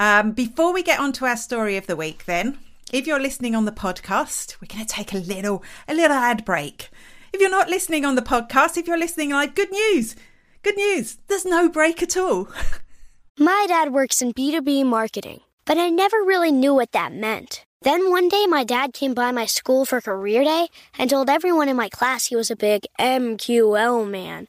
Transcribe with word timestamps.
Um, 0.00 0.32
before 0.32 0.72
we 0.72 0.82
get 0.82 0.98
on 0.98 1.12
to 1.12 1.26
our 1.26 1.36
story 1.36 1.76
of 1.76 1.86
the 1.86 1.94
week, 1.94 2.24
then, 2.24 2.58
if 2.92 3.06
you're 3.06 3.20
listening 3.20 3.54
on 3.54 3.64
the 3.64 3.72
podcast, 3.72 4.56
we're 4.60 4.74
going 4.74 4.84
to 4.84 4.92
take 4.92 5.12
a 5.12 5.18
little 5.18 5.62
a 5.86 5.94
little 5.94 6.16
ad 6.16 6.44
break. 6.44 6.90
If 7.32 7.40
you're 7.40 7.50
not 7.50 7.68
listening 7.68 8.04
on 8.04 8.16
the 8.16 8.22
podcast, 8.22 8.76
if 8.76 8.86
you're 8.88 8.98
listening 8.98 9.30
live, 9.30 9.54
good 9.54 9.70
news, 9.70 10.16
good 10.62 10.76
news. 10.76 11.18
There's 11.28 11.44
no 11.44 11.68
break 11.68 12.02
at 12.02 12.16
all. 12.16 12.48
My 13.38 13.66
dad 13.68 13.92
works 13.92 14.20
in 14.20 14.32
B2B 14.32 14.84
marketing, 14.84 15.40
but 15.64 15.78
I 15.78 15.90
never 15.90 16.18
really 16.18 16.52
knew 16.52 16.74
what 16.74 16.92
that 16.92 17.12
meant. 17.12 17.64
Then 17.82 18.10
one 18.10 18.28
day, 18.28 18.46
my 18.46 18.64
dad 18.64 18.94
came 18.94 19.12
by 19.12 19.30
my 19.30 19.44
school 19.44 19.84
for 19.84 20.00
career 20.00 20.42
day 20.42 20.68
and 20.98 21.10
told 21.10 21.28
everyone 21.28 21.68
in 21.68 21.76
my 21.76 21.90
class 21.90 22.26
he 22.26 22.36
was 22.36 22.50
a 22.50 22.56
big 22.56 22.86
MQL 22.98 24.08
man. 24.10 24.48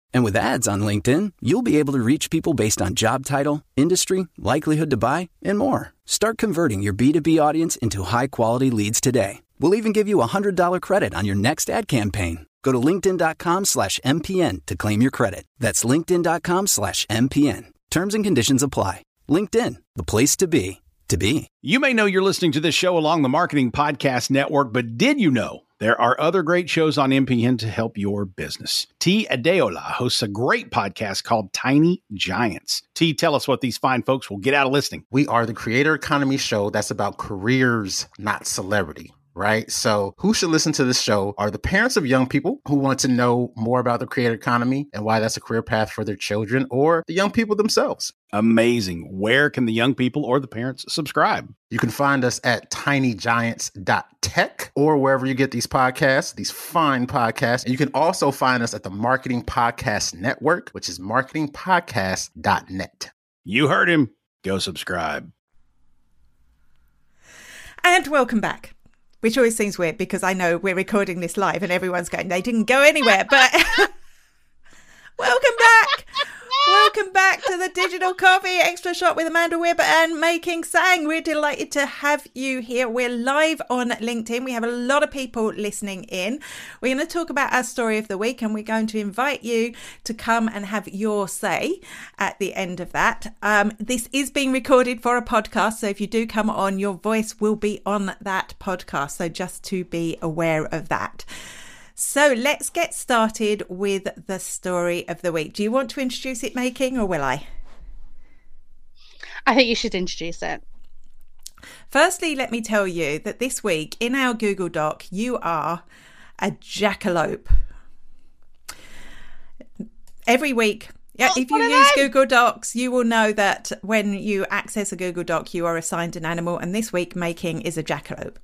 And 0.13 0.23
with 0.23 0.35
ads 0.35 0.67
on 0.67 0.81
LinkedIn, 0.81 1.33
you'll 1.41 1.61
be 1.61 1.77
able 1.77 1.93
to 1.93 1.99
reach 1.99 2.29
people 2.29 2.53
based 2.53 2.81
on 2.81 2.95
job 2.95 3.25
title, 3.25 3.63
industry, 3.75 4.27
likelihood 4.37 4.89
to 4.89 4.97
buy, 4.97 5.29
and 5.43 5.57
more. 5.57 5.93
Start 6.05 6.37
converting 6.37 6.81
your 6.81 6.93
B2B 6.93 7.41
audience 7.41 7.75
into 7.77 8.03
high 8.03 8.27
quality 8.27 8.71
leads 8.71 8.99
today. 9.01 9.41
We'll 9.59 9.75
even 9.75 9.91
give 9.91 10.07
you 10.07 10.21
a 10.21 10.27
$100 10.27 10.81
credit 10.81 11.13
on 11.13 11.25
your 11.25 11.35
next 11.35 11.69
ad 11.69 11.87
campaign. 11.87 12.47
Go 12.63 12.71
to 12.71 12.77
linkedin.com 12.77 13.65
slash 13.65 13.99
MPN 14.05 14.65
to 14.65 14.75
claim 14.75 15.01
your 15.01 15.11
credit. 15.11 15.45
That's 15.59 15.83
linkedin.com 15.83 16.67
slash 16.67 17.05
MPN. 17.07 17.67
Terms 17.89 18.13
and 18.13 18.23
conditions 18.23 18.63
apply. 18.63 19.03
LinkedIn, 19.29 19.77
the 19.95 20.03
place 20.03 20.35
to 20.37 20.47
be, 20.47 20.81
to 21.07 21.17
be. 21.17 21.47
You 21.61 21.79
may 21.79 21.93
know 21.93 22.05
you're 22.05 22.23
listening 22.23 22.51
to 22.53 22.59
this 22.59 22.75
show 22.75 22.97
along 22.97 23.21
the 23.21 23.29
Marketing 23.29 23.71
Podcast 23.71 24.29
Network, 24.31 24.73
but 24.73 24.97
did 24.97 25.19
you 25.19 25.31
know 25.31 25.61
there 25.81 25.99
are 25.99 26.15
other 26.21 26.43
great 26.43 26.69
shows 26.69 26.99
on 26.99 27.09
MPN 27.09 27.57
to 27.57 27.67
help 27.67 27.97
your 27.97 28.23
business? 28.23 28.85
T. 28.99 29.27
Adeola 29.31 29.81
hosts 29.81 30.21
a 30.21 30.27
great 30.27 30.69
podcast 30.69 31.23
called 31.23 31.51
Tiny 31.53 32.03
Giants. 32.13 32.83
T, 32.93 33.15
tell 33.15 33.33
us 33.33 33.47
what 33.47 33.61
these 33.61 33.79
fine 33.79 34.03
folks 34.03 34.29
will 34.29 34.37
get 34.37 34.53
out 34.53 34.67
of 34.67 34.73
listening. 34.73 35.05
We 35.09 35.25
are 35.25 35.47
the 35.47 35.55
creator 35.55 35.95
economy 35.95 36.37
show 36.37 36.69
that's 36.69 36.91
about 36.91 37.17
careers, 37.17 38.07
not 38.19 38.45
celebrity. 38.45 39.11
Right. 39.41 39.69
So, 39.71 40.13
who 40.19 40.35
should 40.35 40.51
listen 40.51 40.71
to 40.73 40.83
this 40.83 41.01
show 41.01 41.33
are 41.35 41.49
the 41.49 41.57
parents 41.57 41.97
of 41.97 42.05
young 42.05 42.27
people 42.27 42.61
who 42.67 42.75
want 42.75 42.99
to 42.99 43.07
know 43.07 43.51
more 43.57 43.79
about 43.79 43.99
the 43.99 44.05
creator 44.05 44.35
economy 44.35 44.87
and 44.93 45.03
why 45.03 45.19
that's 45.19 45.35
a 45.35 45.41
career 45.41 45.63
path 45.63 45.91
for 45.91 46.03
their 46.03 46.15
children 46.15 46.67
or 46.69 47.03
the 47.07 47.15
young 47.15 47.31
people 47.31 47.55
themselves. 47.55 48.13
Amazing. 48.31 49.07
Where 49.09 49.49
can 49.49 49.65
the 49.65 49.73
young 49.73 49.95
people 49.95 50.25
or 50.25 50.39
the 50.39 50.47
parents 50.47 50.85
subscribe? 50.89 51.51
You 51.71 51.79
can 51.79 51.89
find 51.89 52.23
us 52.23 52.39
at 52.43 52.69
tinygiants.tech 52.69 54.71
or 54.75 54.99
wherever 54.99 55.25
you 55.25 55.33
get 55.33 55.49
these 55.49 55.65
podcasts, 55.65 56.35
these 56.35 56.51
fine 56.51 57.07
podcasts. 57.07 57.63
And 57.63 57.71
you 57.71 57.79
can 57.79 57.89
also 57.95 58.29
find 58.29 58.61
us 58.61 58.75
at 58.75 58.83
the 58.83 58.91
Marketing 58.91 59.43
Podcast 59.43 60.13
Network, 60.13 60.69
which 60.69 60.87
is 60.87 60.99
marketingpodcast.net. 60.99 63.11
You 63.43 63.69
heard 63.69 63.89
him. 63.89 64.11
Go 64.43 64.59
subscribe. 64.59 65.31
And 67.83 68.07
welcome 68.07 68.39
back. 68.39 68.75
Which 69.21 69.37
always 69.37 69.55
seems 69.55 69.77
weird 69.77 69.97
because 69.97 70.23
I 70.23 70.33
know 70.33 70.57
we're 70.57 70.75
recording 70.75 71.19
this 71.19 71.37
live 71.37 71.63
and 71.63 71.71
everyone's 71.71 72.09
going, 72.09 72.27
they 72.27 72.41
didn't 72.41 72.65
go 72.65 72.81
anywhere. 72.81 73.25
But 73.29 73.51
welcome 75.17 75.55
back. 75.59 76.07
Welcome 76.67 77.11
back 77.11 77.43
to 77.45 77.57
the 77.57 77.69
Digital 77.73 78.13
Coffee 78.13 78.59
Extra 78.59 78.93
Shot 78.93 79.15
with 79.15 79.25
Amanda 79.25 79.57
Webb 79.57 79.79
and 79.79 80.19
May 80.19 80.37
King 80.37 80.63
Tsang. 80.63 81.07
We're 81.07 81.21
delighted 81.21 81.71
to 81.71 81.87
have 81.87 82.27
you 82.35 82.59
here. 82.59 82.87
We're 82.87 83.09
live 83.09 83.61
on 83.69 83.89
LinkedIn. 83.89 84.45
We 84.45 84.51
have 84.51 84.63
a 84.63 84.71
lot 84.71 85.01
of 85.01 85.09
people 85.09 85.47
listening 85.47 86.03
in. 86.03 86.39
We're 86.79 86.93
going 86.95 87.05
to 87.05 87.11
talk 87.11 87.31
about 87.31 87.51
our 87.51 87.63
story 87.63 87.97
of 87.97 88.07
the 88.07 88.17
week 88.17 88.43
and 88.43 88.53
we're 88.53 88.63
going 88.63 88.85
to 88.87 88.99
invite 88.99 89.43
you 89.43 89.73
to 90.03 90.13
come 90.13 90.47
and 90.47 90.67
have 90.67 90.87
your 90.87 91.27
say 91.27 91.81
at 92.19 92.37
the 92.37 92.53
end 92.53 92.79
of 92.79 92.91
that. 92.91 93.33
Um, 93.41 93.71
this 93.79 94.07
is 94.13 94.29
being 94.29 94.51
recorded 94.51 95.01
for 95.01 95.17
a 95.17 95.25
podcast. 95.25 95.79
So 95.79 95.87
if 95.87 95.99
you 95.99 96.07
do 96.07 96.27
come 96.27 96.49
on, 96.49 96.77
your 96.77 96.93
voice 96.93 97.39
will 97.39 97.55
be 97.55 97.81
on 97.87 98.13
that 98.21 98.53
podcast. 98.59 99.11
So 99.11 99.29
just 99.29 99.63
to 99.65 99.83
be 99.83 100.17
aware 100.21 100.65
of 100.65 100.89
that. 100.89 101.25
So 101.95 102.33
let's 102.33 102.69
get 102.69 102.93
started 102.93 103.63
with 103.69 104.07
the 104.27 104.39
story 104.39 105.07
of 105.07 105.21
the 105.21 105.31
week. 105.31 105.53
Do 105.53 105.63
you 105.63 105.71
want 105.71 105.89
to 105.91 106.01
introduce 106.01 106.43
it, 106.43 106.55
May 106.55 106.71
King, 106.71 106.97
or 106.97 107.05
will 107.05 107.23
I? 107.23 107.47
I 109.45 109.55
think 109.55 109.67
you 109.67 109.75
should 109.75 109.95
introduce 109.95 110.41
it. 110.41 110.63
Firstly, 111.89 112.35
let 112.35 112.51
me 112.51 112.61
tell 112.61 112.87
you 112.87 113.19
that 113.19 113.39
this 113.39 113.63
week 113.63 113.95
in 113.99 114.15
our 114.15 114.33
Google 114.33 114.69
Doc, 114.69 115.05
you 115.11 115.37
are 115.39 115.83
a 116.39 116.51
jackalope. 116.51 117.47
Every 120.25 120.53
week, 120.53 120.89
yeah, 121.15 121.31
if 121.35 121.51
you 121.51 121.57
use? 121.61 121.91
Google 121.95 122.25
Docs, 122.25 122.75
you 122.75 122.89
will 122.89 123.03
know 123.03 123.31
that 123.33 123.71
when 123.81 124.13
you 124.13 124.45
access 124.49 124.91
a 124.91 124.95
Google 124.95 125.23
Doc, 125.23 125.53
you 125.53 125.65
are 125.65 125.77
assigned 125.77 126.15
an 126.15 126.25
animal, 126.25 126.57
and 126.57 126.73
this 126.73 126.91
week, 126.93 127.15
May 127.15 127.33
King 127.33 127.61
is 127.61 127.77
a 127.77 127.83
jackalope. 127.83 128.37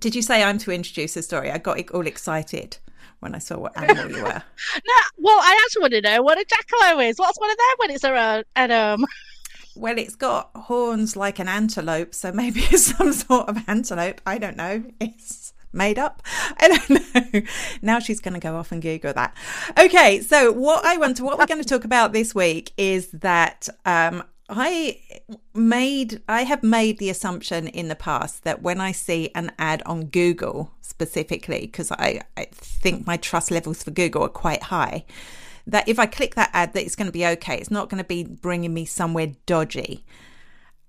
Did 0.00 0.14
you 0.14 0.22
say 0.22 0.42
I'm 0.42 0.58
to 0.58 0.72
introduce 0.72 1.14
the 1.14 1.22
story? 1.22 1.50
I 1.50 1.58
got 1.58 1.90
all 1.90 2.06
excited 2.06 2.78
when 3.20 3.34
I 3.34 3.38
saw 3.38 3.58
what 3.58 3.76
animal 3.76 4.10
you 4.10 4.22
were. 4.22 4.42
No, 4.86 4.94
well, 5.18 5.38
I 5.40 5.62
actually 5.64 5.82
want 5.82 5.92
to 5.92 6.00
know 6.00 6.22
what 6.22 6.38
a 6.38 6.44
jackalope 6.44 7.08
is. 7.08 7.18
What's 7.18 7.38
one 7.38 7.50
of 7.50 7.56
them 7.56 7.66
when 7.76 7.90
it's 7.90 8.04
around? 8.04 8.44
an 8.56 8.70
um? 8.70 9.06
Well, 9.76 9.98
it's 9.98 10.16
got 10.16 10.50
horns 10.54 11.16
like 11.16 11.38
an 11.38 11.48
antelope, 11.48 12.14
so 12.14 12.32
maybe 12.32 12.60
it's 12.60 12.86
some 12.96 13.12
sort 13.12 13.48
of 13.48 13.58
antelope. 13.68 14.20
I 14.26 14.38
don't 14.38 14.56
know. 14.56 14.84
It's 15.00 15.52
made 15.72 15.98
up. 15.98 16.22
I 16.58 16.68
don't 16.68 17.34
know. 17.34 17.42
Now 17.82 17.98
she's 17.98 18.20
going 18.20 18.34
to 18.34 18.40
go 18.40 18.56
off 18.56 18.72
and 18.72 18.82
Google 18.82 19.12
that. 19.12 19.36
Okay, 19.78 20.20
so 20.20 20.52
what 20.52 20.84
I 20.84 20.96
want 20.96 21.18
to, 21.18 21.24
what 21.24 21.38
we're 21.38 21.46
going 21.46 21.62
to 21.62 21.68
talk 21.68 21.84
about 21.84 22.12
this 22.12 22.34
week 22.34 22.72
is 22.76 23.08
that 23.08 23.68
um, 23.84 24.24
I 24.50 25.00
made, 25.54 26.20
I 26.28 26.42
have 26.42 26.62
made 26.62 26.98
the 26.98 27.08
assumption 27.08 27.68
in 27.68 27.88
the 27.88 27.94
past 27.94 28.42
that 28.42 28.62
when 28.62 28.80
I 28.80 28.90
see 28.90 29.30
an 29.34 29.52
ad 29.58 29.82
on 29.86 30.06
Google 30.06 30.72
specifically, 30.80 31.60
because 31.60 31.92
I, 31.92 32.22
I 32.36 32.48
think 32.50 33.06
my 33.06 33.16
trust 33.16 33.50
levels 33.50 33.82
for 33.82 33.92
Google 33.92 34.24
are 34.24 34.28
quite 34.28 34.64
high, 34.64 35.04
that 35.66 35.88
if 35.88 36.00
I 36.00 36.06
click 36.06 36.34
that 36.34 36.50
ad, 36.52 36.72
that 36.72 36.82
it's 36.82 36.96
going 36.96 37.06
to 37.06 37.12
be 37.12 37.24
okay. 37.26 37.56
It's 37.58 37.70
not 37.70 37.88
going 37.88 38.02
to 38.02 38.08
be 38.08 38.24
bringing 38.24 38.74
me 38.74 38.84
somewhere 38.84 39.32
dodgy. 39.46 40.04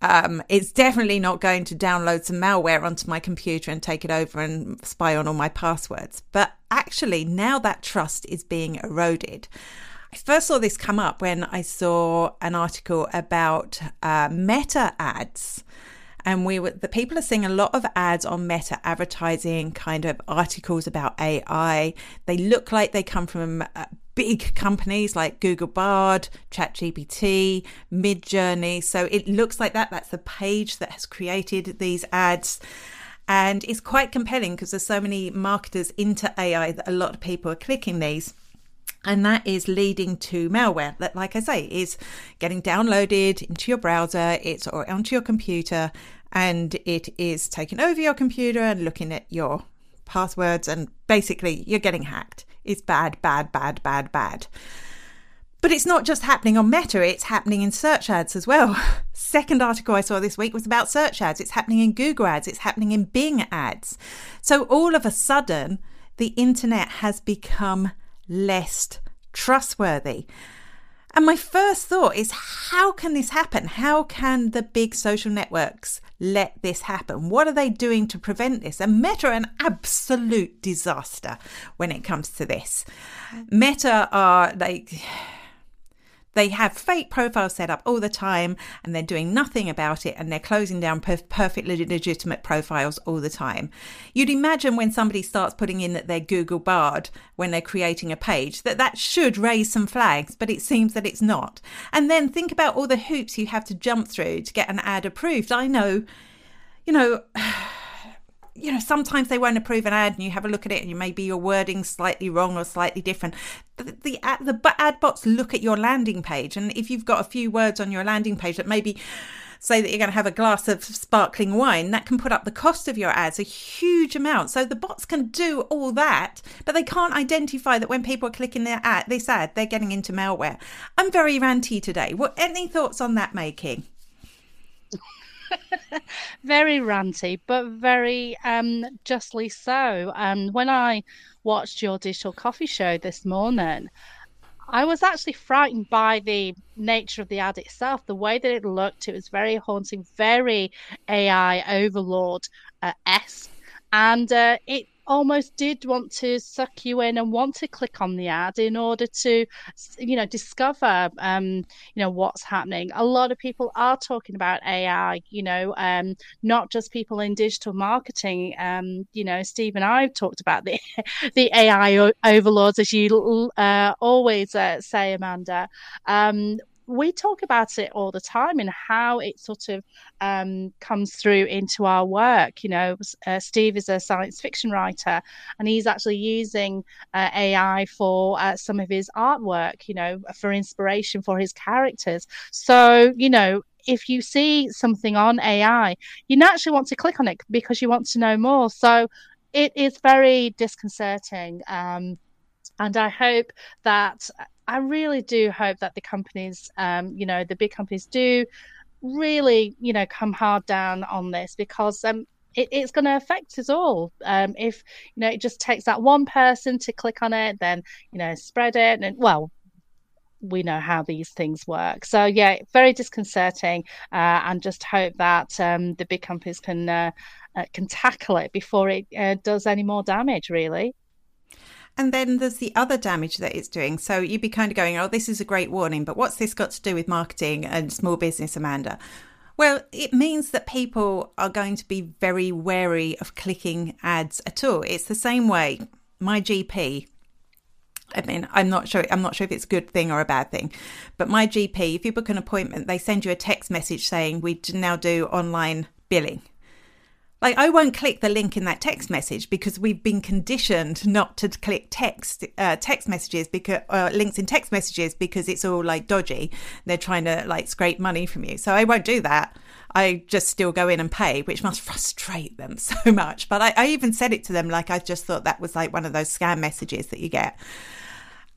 Um, 0.01 0.41
it's 0.49 0.71
definitely 0.71 1.19
not 1.19 1.39
going 1.39 1.63
to 1.65 1.75
download 1.75 2.25
some 2.25 2.37
malware 2.37 2.81
onto 2.81 3.07
my 3.07 3.19
computer 3.19 3.69
and 3.69 3.83
take 3.83 4.03
it 4.03 4.09
over 4.09 4.41
and 4.41 4.83
spy 4.83 5.15
on 5.15 5.27
all 5.27 5.35
my 5.35 5.49
passwords. 5.49 6.23
But 6.31 6.53
actually, 6.71 7.25
now 7.25 7.59
that 7.59 7.83
trust 7.83 8.25
is 8.27 8.43
being 8.43 8.79
eroded. 8.83 9.47
I 10.13 10.17
first 10.17 10.47
saw 10.47 10.57
this 10.57 10.75
come 10.75 10.99
up 10.99 11.21
when 11.21 11.45
I 11.45 11.61
saw 11.61 12.31
an 12.41 12.53
article 12.53 13.07
about 13.13 13.79
uh, 14.03 14.27
meta 14.29 14.93
ads 14.99 15.63
and 16.25 16.45
we 16.45 16.59
were 16.59 16.71
the 16.71 16.89
people 16.89 17.17
are 17.17 17.23
seeing 17.23 17.45
a 17.45 17.49
lot 17.49 17.73
of 17.73 17.85
ads 17.95 18.25
on 18.25 18.45
Meta 18.45 18.79
advertising, 18.83 19.71
kind 19.71 20.05
of 20.05 20.21
articles 20.27 20.85
about 20.85 21.19
AI. 21.19 21.93
They 22.25 22.37
look 22.37 22.71
like 22.71 22.91
they 22.91 23.03
come 23.03 23.25
from 23.25 23.63
uh, 23.75 23.85
big 24.13 24.53
companies 24.53 25.15
like 25.15 25.39
Google 25.39 25.67
Bard, 25.67 26.29
ChatGPT, 26.51 27.65
Midjourney. 27.91 28.83
So 28.83 29.07
it 29.09 29.27
looks 29.27 29.59
like 29.59 29.73
that. 29.73 29.89
That's 29.89 30.09
the 30.09 30.17
page 30.19 30.77
that 30.77 30.91
has 30.91 31.05
created 31.05 31.79
these 31.79 32.05
ads. 32.11 32.59
And 33.27 33.63
it's 33.63 33.79
quite 33.79 34.11
compelling 34.11 34.55
because 34.55 34.71
there's 34.71 34.85
so 34.85 34.99
many 34.99 35.29
marketers 35.29 35.91
into 35.91 36.33
AI 36.37 36.73
that 36.73 36.87
a 36.87 36.91
lot 36.91 37.13
of 37.13 37.21
people 37.21 37.51
are 37.51 37.55
clicking 37.55 37.99
these 37.99 38.33
and 39.05 39.25
that 39.25 39.45
is 39.45 39.67
leading 39.67 40.15
to 40.17 40.49
malware 40.49 40.97
that 40.99 41.15
like 41.15 41.35
i 41.35 41.39
say 41.39 41.65
is 41.65 41.97
getting 42.39 42.61
downloaded 42.61 43.41
into 43.43 43.71
your 43.71 43.77
browser 43.77 44.37
it's 44.43 44.67
or 44.67 44.89
onto 44.89 45.15
your 45.15 45.21
computer 45.21 45.91
and 46.31 46.75
it 46.85 47.09
is 47.17 47.49
taking 47.49 47.79
over 47.79 47.99
your 47.99 48.13
computer 48.13 48.59
and 48.59 48.83
looking 48.83 49.11
at 49.11 49.25
your 49.29 49.63
passwords 50.05 50.67
and 50.67 50.89
basically 51.07 51.63
you're 51.67 51.79
getting 51.79 52.03
hacked 52.03 52.45
it's 52.63 52.81
bad 52.81 53.17
bad 53.21 53.51
bad 53.51 53.81
bad 53.83 54.11
bad 54.11 54.47
but 55.61 55.71
it's 55.71 55.85
not 55.85 56.05
just 56.05 56.23
happening 56.23 56.57
on 56.57 56.71
Meta, 56.71 57.07
it's 57.07 57.25
happening 57.25 57.61
in 57.61 57.71
search 57.71 58.09
ads 58.09 58.35
as 58.35 58.47
well. 58.47 58.75
Second 59.13 59.61
article 59.61 59.93
I 59.93 60.01
saw 60.01 60.19
this 60.19 60.37
week 60.37 60.55
was 60.55 60.65
about 60.65 60.89
search 60.89 61.21
ads. 61.21 61.39
It's 61.39 61.51
happening 61.51 61.79
in 61.79 61.93
Google 61.93 62.25
ads, 62.25 62.47
it's 62.47 62.59
happening 62.59 62.91
in 62.91 63.05
Bing 63.05 63.45
ads. 63.51 63.97
So 64.41 64.63
all 64.63 64.95
of 64.95 65.05
a 65.05 65.11
sudden, 65.11 65.77
the 66.17 66.29
internet 66.29 66.87
has 66.87 67.19
become 67.19 67.91
less 68.31 68.99
trustworthy. 69.33 70.25
And 71.13 71.25
my 71.25 71.35
first 71.35 71.87
thought 71.87 72.15
is 72.15 72.31
how 72.31 72.93
can 72.93 73.13
this 73.13 73.31
happen? 73.31 73.67
How 73.67 74.03
can 74.03 74.51
the 74.51 74.61
big 74.63 74.95
social 74.95 75.29
networks 75.29 75.99
let 76.21 76.53
this 76.61 76.83
happen? 76.83 77.29
What 77.29 77.47
are 77.47 77.53
they 77.53 77.69
doing 77.69 78.07
to 78.07 78.17
prevent 78.17 78.61
this? 78.61 78.79
And 78.79 79.01
Meta 79.01 79.29
an 79.29 79.47
absolute 79.59 80.61
disaster 80.61 81.37
when 81.75 81.91
it 81.91 82.03
comes 82.05 82.29
to 82.31 82.45
this. 82.45 82.85
Meta 83.49 84.07
are 84.13 84.53
like 84.55 85.01
they 86.33 86.49
have 86.49 86.73
fake 86.73 87.09
profiles 87.09 87.55
set 87.55 87.69
up 87.69 87.81
all 87.85 87.99
the 87.99 88.09
time 88.09 88.55
and 88.83 88.95
they're 88.95 89.01
doing 89.03 89.33
nothing 89.33 89.69
about 89.69 90.05
it 90.05 90.15
and 90.17 90.31
they're 90.31 90.39
closing 90.39 90.79
down 90.79 90.99
per- 90.99 91.17
perfectly 91.17 91.85
legitimate 91.85 92.43
profiles 92.43 92.97
all 92.99 93.19
the 93.19 93.29
time. 93.29 93.69
You'd 94.13 94.29
imagine 94.29 94.75
when 94.75 94.91
somebody 94.91 95.21
starts 95.21 95.55
putting 95.55 95.81
in 95.81 95.93
that 95.93 96.07
they're 96.07 96.19
Google 96.19 96.59
Bard 96.59 97.09
when 97.35 97.51
they're 97.51 97.61
creating 97.61 98.11
a 98.11 98.17
page 98.17 98.61
that 98.61 98.77
that 98.77 98.97
should 98.97 99.37
raise 99.37 99.71
some 99.71 99.87
flags, 99.87 100.35
but 100.35 100.49
it 100.49 100.61
seems 100.61 100.93
that 100.93 101.05
it's 101.05 101.21
not. 101.21 101.59
And 101.91 102.09
then 102.09 102.29
think 102.29 102.51
about 102.51 102.75
all 102.75 102.87
the 102.87 102.97
hoops 102.97 103.37
you 103.37 103.47
have 103.47 103.65
to 103.65 103.75
jump 103.75 104.07
through 104.07 104.41
to 104.41 104.53
get 104.53 104.69
an 104.69 104.79
ad 104.79 105.05
approved. 105.05 105.51
I 105.51 105.67
know, 105.67 106.03
you 106.85 106.93
know, 106.93 107.23
you 108.53 108.71
know, 108.71 108.79
sometimes 108.79 109.29
they 109.29 109.37
won't 109.37 109.57
approve 109.57 109.85
an 109.85 109.93
ad 109.93 110.13
and 110.13 110.23
you 110.23 110.31
have 110.31 110.45
a 110.45 110.49
look 110.49 110.65
at 110.65 110.71
it 110.71 110.81
and 110.81 110.89
you 110.89 110.95
maybe 110.95 111.23
your 111.23 111.37
wording 111.37 111.83
slightly 111.83 112.29
wrong 112.29 112.57
or 112.57 112.65
slightly 112.65 113.01
different. 113.01 113.33
The, 113.77 113.83
the, 113.83 114.19
the 114.41 114.75
ad 114.81 114.99
bots 114.99 115.25
look 115.25 115.53
at 115.53 115.61
your 115.61 115.77
landing 115.77 116.21
page. 116.21 116.57
And 116.57 116.75
if 116.77 116.89
you've 116.89 117.05
got 117.05 117.21
a 117.21 117.29
few 117.29 117.49
words 117.49 117.79
on 117.79 117.91
your 117.91 118.03
landing 118.03 118.35
page 118.35 118.57
that 118.57 118.67
maybe 118.67 118.97
say 119.59 119.79
that 119.79 119.89
you're 119.89 119.99
going 119.99 120.09
to 120.09 120.15
have 120.15 120.25
a 120.25 120.31
glass 120.31 120.67
of 120.67 120.83
sparkling 120.83 121.55
wine, 121.55 121.91
that 121.91 122.05
can 122.05 122.17
put 122.17 122.31
up 122.31 122.43
the 122.43 122.51
cost 122.51 122.87
of 122.87 122.97
your 122.97 123.11
ads 123.11 123.39
a 123.39 123.43
huge 123.43 124.15
amount. 124.15 124.49
So 124.49 124.65
the 124.65 124.75
bots 124.75 125.05
can 125.05 125.27
do 125.27 125.61
all 125.61 125.91
that, 125.93 126.41
but 126.65 126.73
they 126.73 126.83
can't 126.83 127.13
identify 127.13 127.79
that 127.79 127.89
when 127.89 128.03
people 128.03 128.27
are 128.27 128.31
clicking 128.31 128.63
their 128.63 128.81
ad, 128.83 129.05
this 129.07 129.29
ad, 129.29 129.51
they're 129.55 129.65
getting 129.65 129.91
into 129.91 130.11
malware. 130.11 130.57
I'm 130.97 131.11
very 131.11 131.39
ranty 131.39 131.81
today. 131.81 132.13
What 132.13 132.33
any 132.37 132.67
thoughts 132.67 132.99
on 132.99 133.15
that 133.15 133.33
May 133.33 133.51
King? 133.51 133.83
very 136.43 136.79
ranty, 136.79 137.39
but 137.47 137.67
very 137.67 138.35
um, 138.43 138.85
justly 139.05 139.49
so. 139.49 140.11
And 140.15 140.53
when 140.53 140.69
I 140.69 141.03
watched 141.43 141.81
your 141.81 141.97
digital 141.99 142.33
coffee 142.33 142.65
show 142.65 142.97
this 142.97 143.25
morning, 143.25 143.87
I 144.69 144.85
was 144.85 145.03
actually 145.03 145.33
frightened 145.33 145.89
by 145.89 146.21
the 146.25 146.53
nature 146.77 147.21
of 147.21 147.29
the 147.29 147.39
ad 147.39 147.57
itself, 147.57 148.05
the 148.05 148.15
way 148.15 148.39
that 148.39 148.51
it 148.51 148.65
looked. 148.65 149.07
It 149.07 149.13
was 149.13 149.29
very 149.29 149.57
haunting, 149.57 150.05
very 150.17 150.71
AI 151.09 151.63
overlord 151.85 152.43
esque, 153.05 153.51
and 153.91 154.31
uh, 154.31 154.57
it 154.67 154.87
almost 155.07 155.55
did 155.57 155.85
want 155.85 156.11
to 156.11 156.39
suck 156.39 156.85
you 156.85 157.01
in 157.01 157.17
and 157.17 157.31
want 157.31 157.55
to 157.55 157.67
click 157.67 158.01
on 158.01 158.15
the 158.15 158.27
ad 158.27 158.59
in 158.59 158.77
order 158.77 159.05
to 159.07 159.45
you 159.97 160.15
know 160.15 160.25
discover 160.25 161.09
um 161.19 161.45
you 161.45 161.97
know 161.97 162.09
what's 162.09 162.43
happening. 162.43 162.89
A 162.93 163.03
lot 163.03 163.31
of 163.31 163.37
people 163.37 163.71
are 163.75 163.97
talking 163.97 164.35
about 164.35 164.61
ai 164.65 165.21
you 165.29 165.43
know 165.43 165.73
um 165.77 166.15
not 166.43 166.71
just 166.71 166.91
people 166.91 167.19
in 167.19 167.35
digital 167.35 167.73
marketing. 167.73 168.53
Um 168.59 169.07
you 169.13 169.23
know 169.23 169.43
steve 169.43 169.75
and 169.75 169.83
i've 169.85 170.13
talked 170.13 170.41
about 170.41 170.65
the 170.65 170.79
the 171.35 171.49
ai 171.53 172.11
overlords 172.23 172.79
as 172.79 172.93
you 172.93 173.51
uh, 173.57 173.93
always 173.99 174.55
uh, 174.55 174.79
say 174.81 175.13
amanda. 175.13 175.67
Um 176.05 176.57
we 176.91 177.11
talk 177.11 177.41
about 177.41 177.77
it 177.77 177.89
all 177.93 178.11
the 178.11 178.19
time 178.19 178.59
and 178.59 178.69
how 178.69 179.19
it 179.19 179.39
sort 179.39 179.69
of 179.69 179.83
um, 180.19 180.73
comes 180.81 181.15
through 181.15 181.45
into 181.45 181.85
our 181.85 182.05
work. 182.05 182.63
You 182.63 182.69
know, 182.69 182.97
uh, 183.25 183.39
Steve 183.39 183.77
is 183.77 183.87
a 183.87 183.99
science 183.99 184.41
fiction 184.41 184.71
writer, 184.71 185.21
and 185.57 185.67
he's 185.67 185.87
actually 185.87 186.17
using 186.17 186.83
uh, 187.13 187.29
AI 187.33 187.85
for 187.85 188.39
uh, 188.39 188.57
some 188.57 188.79
of 188.79 188.89
his 188.89 189.09
artwork. 189.15 189.87
You 189.87 189.95
know, 189.95 190.21
for 190.35 190.51
inspiration 190.51 191.21
for 191.21 191.39
his 191.39 191.53
characters. 191.53 192.27
So, 192.51 193.13
you 193.15 193.29
know, 193.29 193.61
if 193.87 194.09
you 194.09 194.21
see 194.21 194.69
something 194.69 195.15
on 195.15 195.39
AI, 195.39 195.95
you 196.27 196.37
naturally 196.37 196.73
want 196.73 196.87
to 196.87 196.95
click 196.95 197.19
on 197.19 197.27
it 197.27 197.41
because 197.49 197.81
you 197.81 197.89
want 197.89 198.05
to 198.07 198.19
know 198.19 198.35
more. 198.35 198.69
So, 198.69 199.07
it 199.53 199.71
is 199.75 199.97
very 200.03 200.51
disconcerting. 200.51 201.61
Um, 201.67 202.17
and 202.81 202.97
I 202.97 203.09
hope 203.09 203.53
that 203.83 204.27
I 204.67 204.77
really 204.77 205.21
do 205.21 205.51
hope 205.51 205.77
that 205.79 205.93
the 205.93 206.01
companies, 206.01 206.71
um, 206.77 207.15
you 207.15 207.27
know, 207.27 207.43
the 207.43 207.55
big 207.55 207.71
companies 207.71 208.07
do 208.07 208.43
really, 209.03 209.75
you 209.79 209.93
know, 209.93 210.07
come 210.07 210.33
hard 210.33 210.65
down 210.65 211.03
on 211.03 211.29
this 211.29 211.53
because 211.55 212.03
um, 212.03 212.25
it, 212.55 212.69
it's 212.71 212.91
going 212.91 213.05
to 213.05 213.15
affect 213.15 213.59
us 213.59 213.69
all. 213.69 214.11
Um, 214.25 214.55
if 214.57 214.83
you 215.15 215.21
know, 215.21 215.29
it 215.29 215.41
just 215.41 215.61
takes 215.61 215.83
that 215.83 216.01
one 216.01 216.25
person 216.25 216.79
to 216.79 216.91
click 216.91 217.21
on 217.21 217.33
it, 217.33 217.59
then 217.59 217.83
you 218.11 218.17
know, 218.17 218.33
spread 218.33 218.75
it, 218.75 219.03
and 219.03 219.15
well, 219.15 219.51
we 220.41 220.63
know 220.63 220.79
how 220.79 221.03
these 221.03 221.29
things 221.29 221.67
work. 221.67 222.03
So 222.03 222.25
yeah, 222.25 222.57
very 222.73 222.93
disconcerting, 222.93 223.83
uh, 224.11 224.41
and 224.45 224.59
just 224.59 224.83
hope 224.83 225.13
that 225.17 225.59
um, 225.59 225.93
the 225.95 226.05
big 226.05 226.23
companies 226.23 226.59
can 226.59 226.89
uh, 226.89 227.11
uh, 227.55 227.65
can 227.73 227.87
tackle 227.87 228.37
it 228.37 228.51
before 228.51 228.89
it 228.89 229.05
uh, 229.15 229.35
does 229.43 229.67
any 229.67 229.83
more 229.83 230.01
damage. 230.01 230.49
Really. 230.49 230.95
And 231.97 232.13
then 232.13 232.37
there's 232.37 232.57
the 232.57 232.73
other 232.75 232.97
damage 232.97 233.37
that 233.37 233.55
it's 233.55 233.67
doing. 233.67 233.97
So 233.97 234.19
you'd 234.19 234.41
be 234.41 234.49
kind 234.49 234.71
of 234.71 234.75
going, 234.75 234.97
oh, 234.97 235.07
this 235.07 235.29
is 235.29 235.41
a 235.41 235.45
great 235.45 235.71
warning, 235.71 236.05
but 236.05 236.17
what's 236.17 236.37
this 236.37 236.53
got 236.53 236.71
to 236.71 236.81
do 236.81 236.95
with 236.95 237.07
marketing 237.07 237.65
and 237.65 237.91
small 237.91 238.17
business, 238.17 238.55
Amanda? 238.55 238.97
Well, 239.57 239.81
it 239.91 240.13
means 240.13 240.51
that 240.51 240.65
people 240.65 241.33
are 241.37 241.49
going 241.49 241.75
to 241.75 241.87
be 241.87 242.13
very 242.19 242.51
wary 242.51 243.17
of 243.19 243.35
clicking 243.35 243.95
ads 244.01 244.41
at 244.45 244.63
all. 244.63 244.81
It's 244.83 245.05
the 245.05 245.15
same 245.15 245.47
way 245.47 245.81
my 246.19 246.41
GP 246.41 247.07
I 248.15 248.21
mean, 248.21 248.47
I'm 248.51 248.69
not 248.69 248.87
sure. 248.87 249.05
I'm 249.09 249.21
not 249.21 249.35
sure 249.35 249.45
if 249.45 249.51
it's 249.51 249.63
a 249.63 249.67
good 249.67 249.89
thing 249.89 250.11
or 250.11 250.19
a 250.19 250.25
bad 250.25 250.51
thing, 250.51 250.71
but 251.17 251.29
my 251.29 251.47
GP, 251.47 251.95
if 251.95 252.05
you 252.05 252.11
book 252.11 252.29
an 252.29 252.37
appointment, 252.37 252.87
they 252.87 252.97
send 252.97 253.25
you 253.25 253.31
a 253.31 253.35
text 253.35 253.71
message 253.71 254.07
saying 254.07 254.41
we 254.41 254.59
now 254.73 254.95
do 254.95 255.25
online 255.27 255.87
billing. 256.09 256.41
Like, 257.41 257.57
I 257.57 257.69
won't 257.69 257.95
click 257.95 258.21
the 258.21 258.29
link 258.29 258.55
in 258.55 258.65
that 258.65 258.81
text 258.81 259.09
message 259.09 259.49
because 259.49 259.79
we've 259.79 260.03
been 260.03 260.21
conditioned 260.21 261.07
not 261.07 261.37
to 261.37 261.49
click 261.49 261.87
text 261.89 262.45
uh, 262.59 262.75
text 262.75 263.09
messages 263.09 263.47
because 263.47 263.81
uh, 263.89 264.11
links 264.13 264.37
in 264.37 264.45
text 264.45 264.71
messages 264.71 265.15
because 265.15 265.49
it's 265.49 265.65
all 265.65 265.83
like 265.83 266.05
dodgy. 266.05 266.51
They're 266.85 266.97
trying 266.97 267.25
to 267.25 267.43
like 267.47 267.67
scrape 267.67 267.99
money 267.99 268.27
from 268.27 268.43
you. 268.43 268.59
So 268.59 268.73
I 268.73 268.83
won't 268.83 269.05
do 269.05 269.21
that. 269.21 269.57
I 269.95 270.23
just 270.27 270.49
still 270.49 270.71
go 270.71 270.87
in 270.87 270.99
and 270.99 271.11
pay, 271.11 271.41
which 271.41 271.63
must 271.63 271.81
frustrate 271.81 272.57
them 272.57 272.77
so 272.77 273.11
much. 273.11 273.49
But 273.49 273.61
I, 273.61 273.73
I 273.75 273.87
even 273.87 274.13
said 274.13 274.33
it 274.33 274.43
to 274.45 274.53
them 274.53 274.69
like 274.69 274.91
I 274.91 274.99
just 274.99 275.25
thought 275.25 275.45
that 275.45 275.59
was 275.59 275.75
like 275.75 275.91
one 275.91 276.05
of 276.05 276.13
those 276.13 276.29
scam 276.29 276.59
messages 276.59 277.07
that 277.07 277.19
you 277.19 277.29
get. 277.29 277.57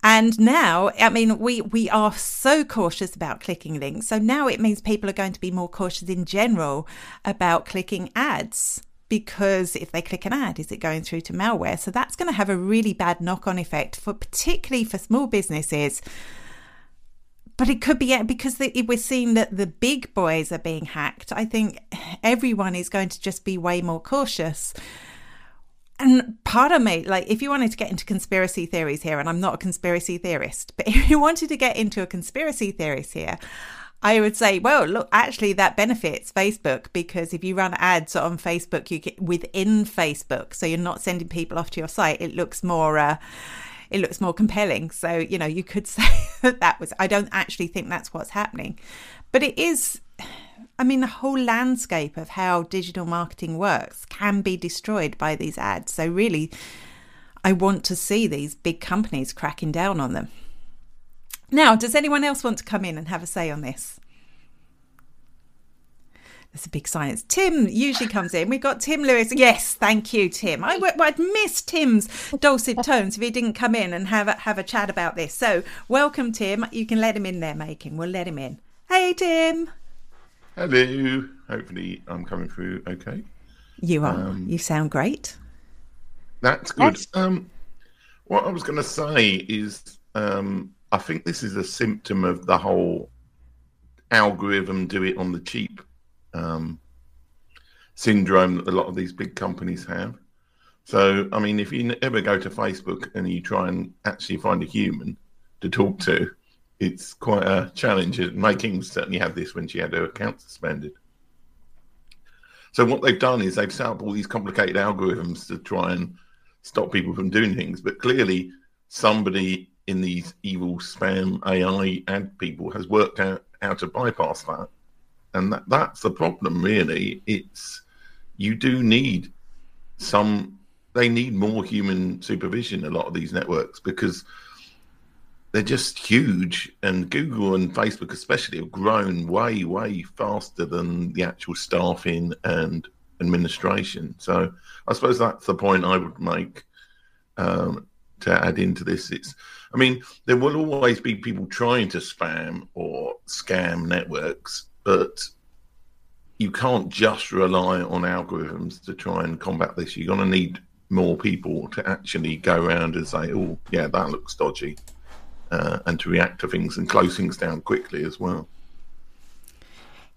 And 0.06 0.38
now, 0.38 0.90
I 1.00 1.08
mean, 1.08 1.38
we, 1.38 1.62
we 1.62 1.88
are 1.88 2.12
so 2.12 2.62
cautious 2.62 3.16
about 3.16 3.40
clicking 3.40 3.80
links. 3.80 4.08
So 4.08 4.18
now 4.18 4.46
it 4.48 4.60
means 4.60 4.82
people 4.82 5.08
are 5.08 5.14
going 5.14 5.32
to 5.32 5.40
be 5.40 5.50
more 5.50 5.68
cautious 5.68 6.10
in 6.10 6.26
general 6.26 6.86
about 7.24 7.64
clicking 7.64 8.10
ads 8.14 8.82
because 9.08 9.74
if 9.74 9.90
they 9.92 10.02
click 10.02 10.26
an 10.26 10.34
ad, 10.34 10.58
is 10.58 10.70
it 10.70 10.76
going 10.76 11.02
through 11.04 11.22
to 11.22 11.32
malware? 11.32 11.78
So 11.78 11.90
that's 11.90 12.16
going 12.16 12.28
to 12.28 12.36
have 12.36 12.50
a 12.50 12.56
really 12.56 12.92
bad 12.92 13.22
knock 13.22 13.46
on 13.46 13.58
effect 13.58 13.96
for 13.96 14.12
particularly 14.12 14.84
for 14.84 14.98
small 14.98 15.26
businesses. 15.26 16.02
But 17.56 17.70
it 17.70 17.80
could 17.80 17.98
be 17.98 18.22
because 18.24 18.58
we're 18.58 18.98
seeing 18.98 19.32
that 19.34 19.56
the 19.56 19.66
big 19.66 20.12
boys 20.12 20.52
are 20.52 20.58
being 20.58 20.84
hacked. 20.84 21.32
I 21.32 21.46
think 21.46 21.78
everyone 22.22 22.74
is 22.74 22.90
going 22.90 23.08
to 23.08 23.20
just 23.20 23.42
be 23.42 23.56
way 23.56 23.80
more 23.80 24.00
cautious 24.00 24.74
and 25.98 26.42
part 26.44 26.72
of 26.72 26.83
me, 26.83 27.04
like, 27.04 27.24
if 27.28 27.40
you 27.40 27.50
wanted 27.50 27.70
to 27.70 27.76
get 27.76 27.90
into 27.90 28.04
conspiracy 28.04 28.66
theories 28.66 29.02
here, 29.02 29.20
and 29.20 29.28
I'm 29.28 29.40
not 29.40 29.54
a 29.54 29.59
conspiracy 29.59 30.18
theorist, 30.18 30.72
but 30.76 30.88
if 30.88 31.09
you 31.09 31.20
wanted 31.20 31.48
to 31.50 31.57
get 31.57 31.76
into 31.76 32.02
a 32.02 32.07
conspiracy 32.07 32.72
theories 32.72 33.12
here, 33.12 33.38
I 34.02 34.20
would 34.20 34.37
say, 34.37 34.59
well, 34.59 34.85
look, 34.85 35.09
actually, 35.12 35.54
that 35.54 35.78
benefits 35.78 36.30
Facebook 36.30 36.88
because 36.92 37.33
if 37.33 37.42
you 37.42 37.54
run 37.54 37.72
ads 37.74 38.14
on 38.14 38.37
Facebook, 38.37 38.90
you 38.90 38.98
get 38.98 39.20
within 39.20 39.87
Facebook, 39.87 40.52
so 40.52 40.66
you're 40.66 40.78
not 40.78 41.00
sending 41.00 41.28
people 41.28 41.59
off 41.59 41.70
to 41.70 41.80
your 41.80 41.88
site. 41.88 42.20
It 42.20 42.37
looks 42.37 42.62
more, 42.62 42.98
uh, 42.98 43.16
it 43.90 44.00
looks 44.00 44.20
more 44.20 44.35
compelling. 44.35 44.90
So 44.90 45.16
you 45.16 45.38
know, 45.38 45.46
you 45.46 45.64
could 45.64 45.87
say 45.87 46.02
that 46.42 46.61
that 46.61 46.78
was. 46.80 46.92
I 46.98 47.07
don't 47.07 47.30
actually 47.33 47.68
think 47.68 47.88
that's 47.88 48.12
what's 48.12 48.30
happening, 48.30 48.78
but 49.33 49.42
it 49.42 49.59
is. 49.59 50.02
I 50.78 50.84
mean, 50.84 51.00
the 51.00 51.06
whole 51.06 51.38
landscape 51.38 52.16
of 52.16 52.30
how 52.30 52.64
digital 52.64 53.06
marketing 53.06 53.58
works 53.58 54.04
can 54.06 54.42
be 54.42 54.56
destroyed 54.56 55.16
by 55.18 55.37
these 55.37 55.56
ads. 55.56 55.94
So 55.94 56.06
really, 56.06 56.50
I 57.44 57.52
want 57.52 57.84
to 57.84 57.96
see 57.96 58.26
these 58.26 58.54
big 58.54 58.80
companies 58.80 59.32
cracking 59.32 59.70
down 59.70 60.00
on 60.00 60.14
them. 60.14 60.28
Now, 61.50 61.76
does 61.76 61.94
anyone 61.94 62.24
else 62.24 62.42
want 62.42 62.58
to 62.58 62.64
come 62.64 62.84
in 62.84 62.98
and 62.98 63.08
have 63.08 63.22
a 63.22 63.26
say 63.26 63.50
on 63.50 63.60
this? 63.60 64.00
There's 66.52 66.66
a 66.66 66.70
big 66.70 66.87
silence. 66.87 67.24
Tim 67.26 67.68
usually 67.68 68.08
comes 68.08 68.32
in. 68.32 68.48
We've 68.48 68.60
got 68.60 68.80
Tim 68.80 69.02
Lewis. 69.02 69.32
Yes, 69.34 69.74
thank 69.74 70.12
you, 70.12 70.28
Tim. 70.28 70.62
I, 70.62 70.76
would 70.78 71.18
miss 71.18 71.60
Tim's 71.60 72.08
dulcet 72.38 72.82
tones 72.84 73.16
if 73.16 73.22
he 73.22 73.30
didn't 73.30 73.54
come 73.54 73.74
in 73.74 73.92
and 73.92 74.06
have 74.08 74.28
a, 74.28 74.32
have 74.32 74.56
a 74.56 74.62
chat 74.62 74.88
about 74.88 75.16
this. 75.16 75.34
So, 75.34 75.64
welcome, 75.88 76.30
Tim. 76.30 76.64
You 76.70 76.87
can 76.87 77.00
let 77.00 77.16
him 77.16 77.26
in 77.26 77.40
there, 77.40 77.56
May 77.56 77.74
King. 77.74 77.96
We'll 77.96 78.10
let 78.10 78.28
him 78.28 78.38
in. 78.38 78.60
Hey, 78.88 79.12
Tim. 79.14 79.68
Hello. 80.56 81.28
Hopefully, 81.48 82.02
I'm 82.06 82.24
coming 82.24 82.48
through 82.48 82.82
okay. 82.86 83.24
You 83.80 84.04
are. 84.04 84.14
Um, 84.14 84.46
you 84.48 84.58
sound 84.58 84.92
great. 84.92 85.36
That's 86.42 86.70
good. 86.70 86.96
Um, 87.14 87.50
what 88.24 88.44
I 88.44 88.50
was 88.50 88.62
going 88.62 88.76
to 88.76 88.84
say 88.84 89.30
is 89.48 89.98
um, 90.14 90.72
I 90.92 90.98
think 90.98 91.24
this 91.24 91.42
is 91.42 91.56
a 91.56 91.64
symptom 91.64 92.22
of 92.24 92.46
the 92.46 92.56
whole 92.56 93.10
algorithm 94.12 94.86
do 94.86 95.02
it 95.02 95.16
on 95.18 95.32
the 95.32 95.40
cheap 95.40 95.80
um, 96.34 96.78
syndrome 97.96 98.56
that 98.56 98.68
a 98.68 98.70
lot 98.70 98.86
of 98.86 98.94
these 98.94 99.12
big 99.12 99.34
companies 99.34 99.84
have. 99.86 100.16
So, 100.84 101.28
I 101.32 101.40
mean, 101.40 101.58
if 101.58 101.72
you 101.72 101.96
ever 102.02 102.20
go 102.20 102.38
to 102.38 102.48
Facebook 102.48 103.10
and 103.16 103.28
you 103.28 103.40
try 103.40 103.68
and 103.68 103.92
actually 104.04 104.36
find 104.36 104.62
a 104.62 104.66
human 104.66 105.16
to 105.62 105.68
talk 105.68 105.98
to, 106.00 106.30
it's 106.80 107.14
quite 107.14 107.44
a 107.44 107.70
challenge. 107.74 108.18
May 108.32 108.54
King 108.54 108.82
certainly 108.82 109.18
had 109.18 109.34
this 109.34 109.54
when 109.54 109.68
she 109.68 109.78
had 109.78 109.92
her 109.92 110.04
account 110.04 110.40
suspended. 110.40 110.92
So, 112.72 112.84
what 112.84 113.02
they've 113.02 113.18
done 113.18 113.40
is 113.40 113.54
they've 113.54 113.72
set 113.72 113.87
up 113.87 114.02
all 114.02 114.10
these 114.10 114.26
complicated 114.26 114.76
algorithms 114.76 115.46
to 115.48 115.58
try 115.58 115.92
and 115.92 116.16
stop 116.62 116.90
people 116.90 117.14
from 117.14 117.30
doing 117.30 117.54
things. 117.54 117.80
But 117.80 118.00
clearly, 118.00 118.50
somebody 118.88 119.70
in 119.87 120.00
these 120.00 120.34
evil 120.42 120.78
spam 120.78 121.40
AI 121.46 122.02
ad 122.12 122.37
people 122.38 122.70
has 122.70 122.88
worked 122.88 123.20
out 123.20 123.44
how 123.62 123.74
to 123.74 123.87
bypass 123.87 124.42
that. 124.44 124.68
And 125.34 125.52
that, 125.52 125.64
that's 125.68 126.00
the 126.00 126.10
problem, 126.10 126.62
really. 126.62 127.22
It's 127.26 127.82
you 128.37 128.54
do 128.54 128.82
need 128.82 129.32
some, 129.98 130.58
they 130.94 131.08
need 131.08 131.34
more 131.34 131.64
human 131.64 132.20
supervision, 132.22 132.84
a 132.84 132.90
lot 132.90 133.06
of 133.06 133.14
these 133.14 133.32
networks, 133.32 133.78
because 133.78 134.24
they're 135.54 135.62
just 135.62 136.00
huge. 136.00 136.72
And 136.82 137.08
Google 137.08 137.54
and 137.54 137.72
Facebook, 137.72 138.12
especially, 138.12 138.58
have 138.58 138.72
grown 138.72 139.28
way, 139.28 139.62
way 139.62 140.02
faster 140.02 140.64
than 140.64 141.12
the 141.12 141.22
actual 141.22 141.54
staffing 141.54 142.34
and 142.42 142.88
administration. 143.20 144.16
So 144.18 144.52
I 144.88 144.92
suppose 144.94 145.16
that's 145.16 145.46
the 145.46 145.54
point 145.54 145.84
I 145.84 145.96
would 145.96 146.18
make 146.18 146.64
um, 147.36 147.86
to 148.18 148.32
add 148.44 148.58
into 148.58 148.82
this. 148.82 149.12
It's 149.12 149.36
I 149.72 149.76
mean, 149.76 150.02
there 150.26 150.36
will 150.36 150.56
always 150.56 150.98
be 150.98 151.14
people 151.14 151.46
trying 151.46 151.88
to 151.90 151.98
spam 151.98 152.66
or 152.74 153.14
scam 153.28 153.86
networks, 153.86 154.66
but 154.82 155.20
you 156.38 156.50
can't 156.50 156.88
just 156.88 157.30
rely 157.30 157.80
on 157.80 158.02
algorithms 158.02 158.84
to 158.86 158.92
try 158.92 159.22
and 159.22 159.38
combat 159.38 159.76
this. 159.76 159.96
You're 159.96 160.16
going 160.16 160.28
to 160.28 160.36
need 160.36 160.58
more 160.90 161.16
people 161.16 161.68
to 161.68 161.88
actually 161.88 162.38
go 162.38 162.60
around 162.60 162.96
and 162.96 163.06
say, 163.06 163.32
"Oh, 163.32 163.56
yeah, 163.70 163.86
that 163.86 164.10
looks 164.10 164.34
dodgy," 164.34 164.76
uh, 165.54 165.78
and 165.86 166.00
to 166.00 166.10
react 166.10 166.40
to 166.40 166.48
things 166.48 166.76
and 166.76 166.88
close 166.88 167.16
things 167.16 167.36
down 167.36 167.60
quickly 167.60 168.04
as 168.04 168.18
well. 168.18 168.48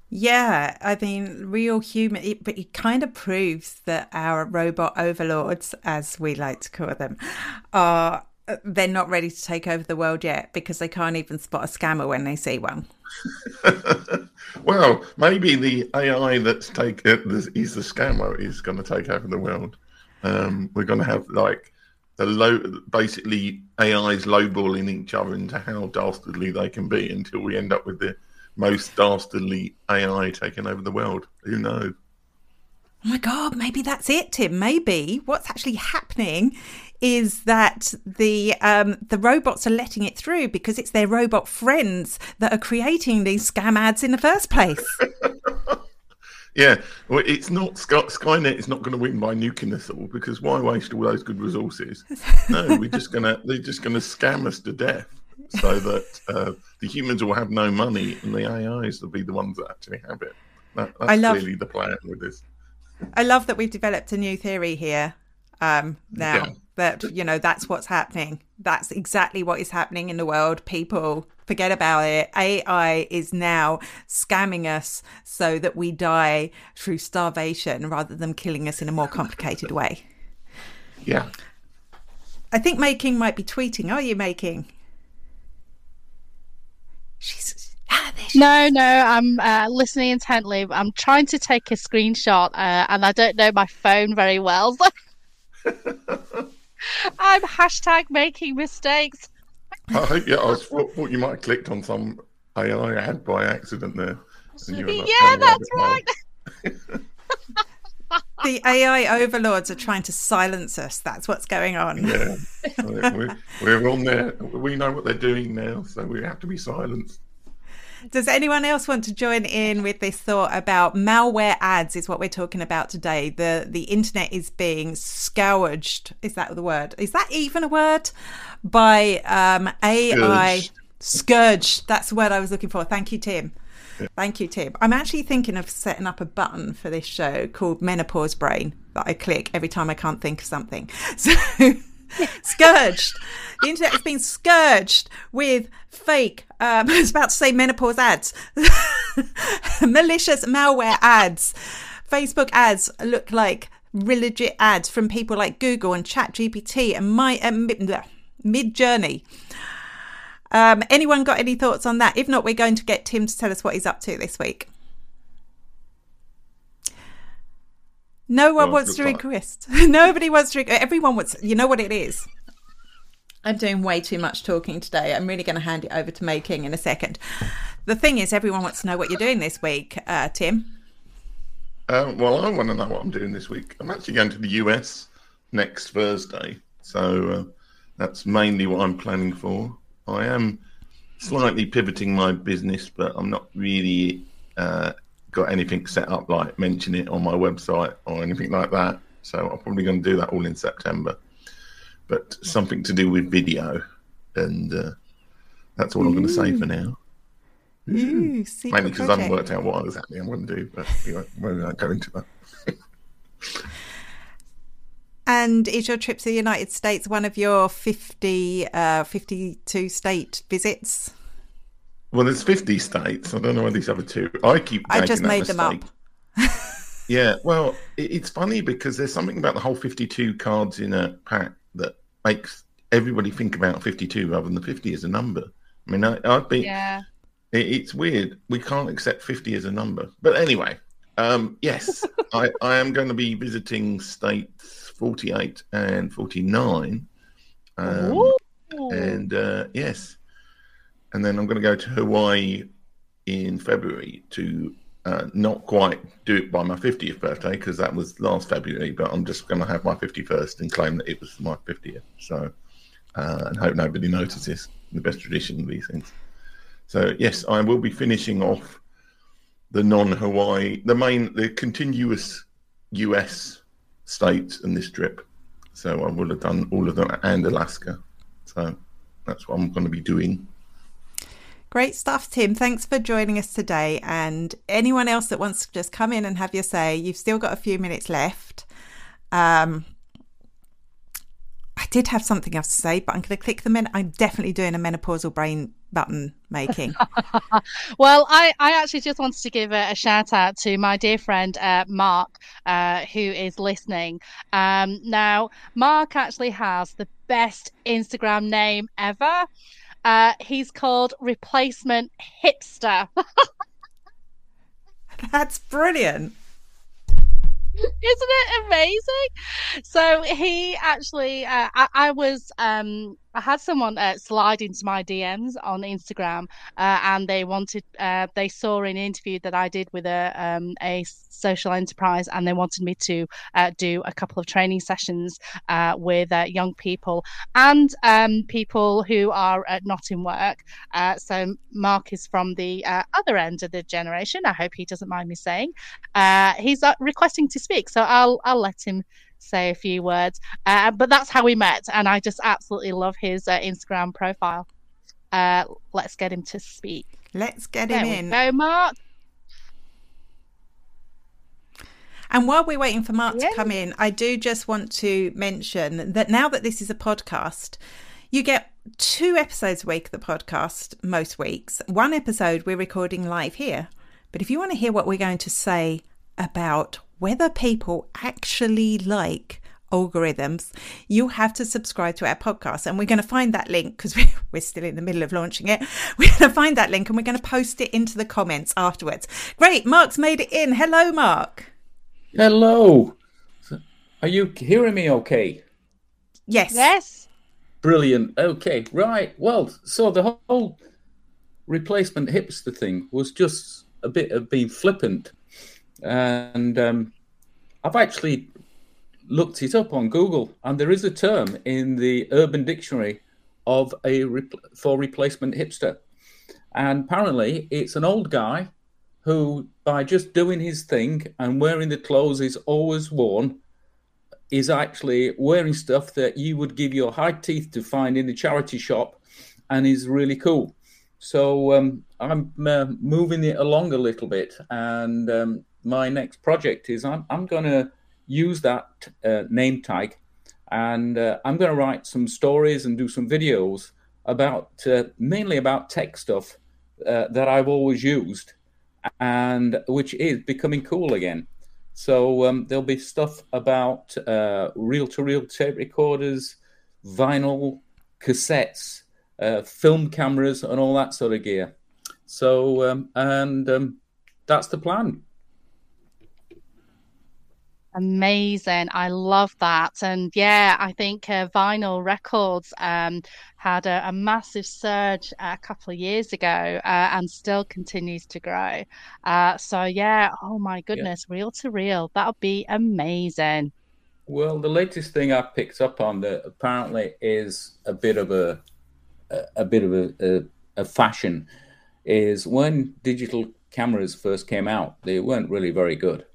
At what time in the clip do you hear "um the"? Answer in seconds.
38.62-39.19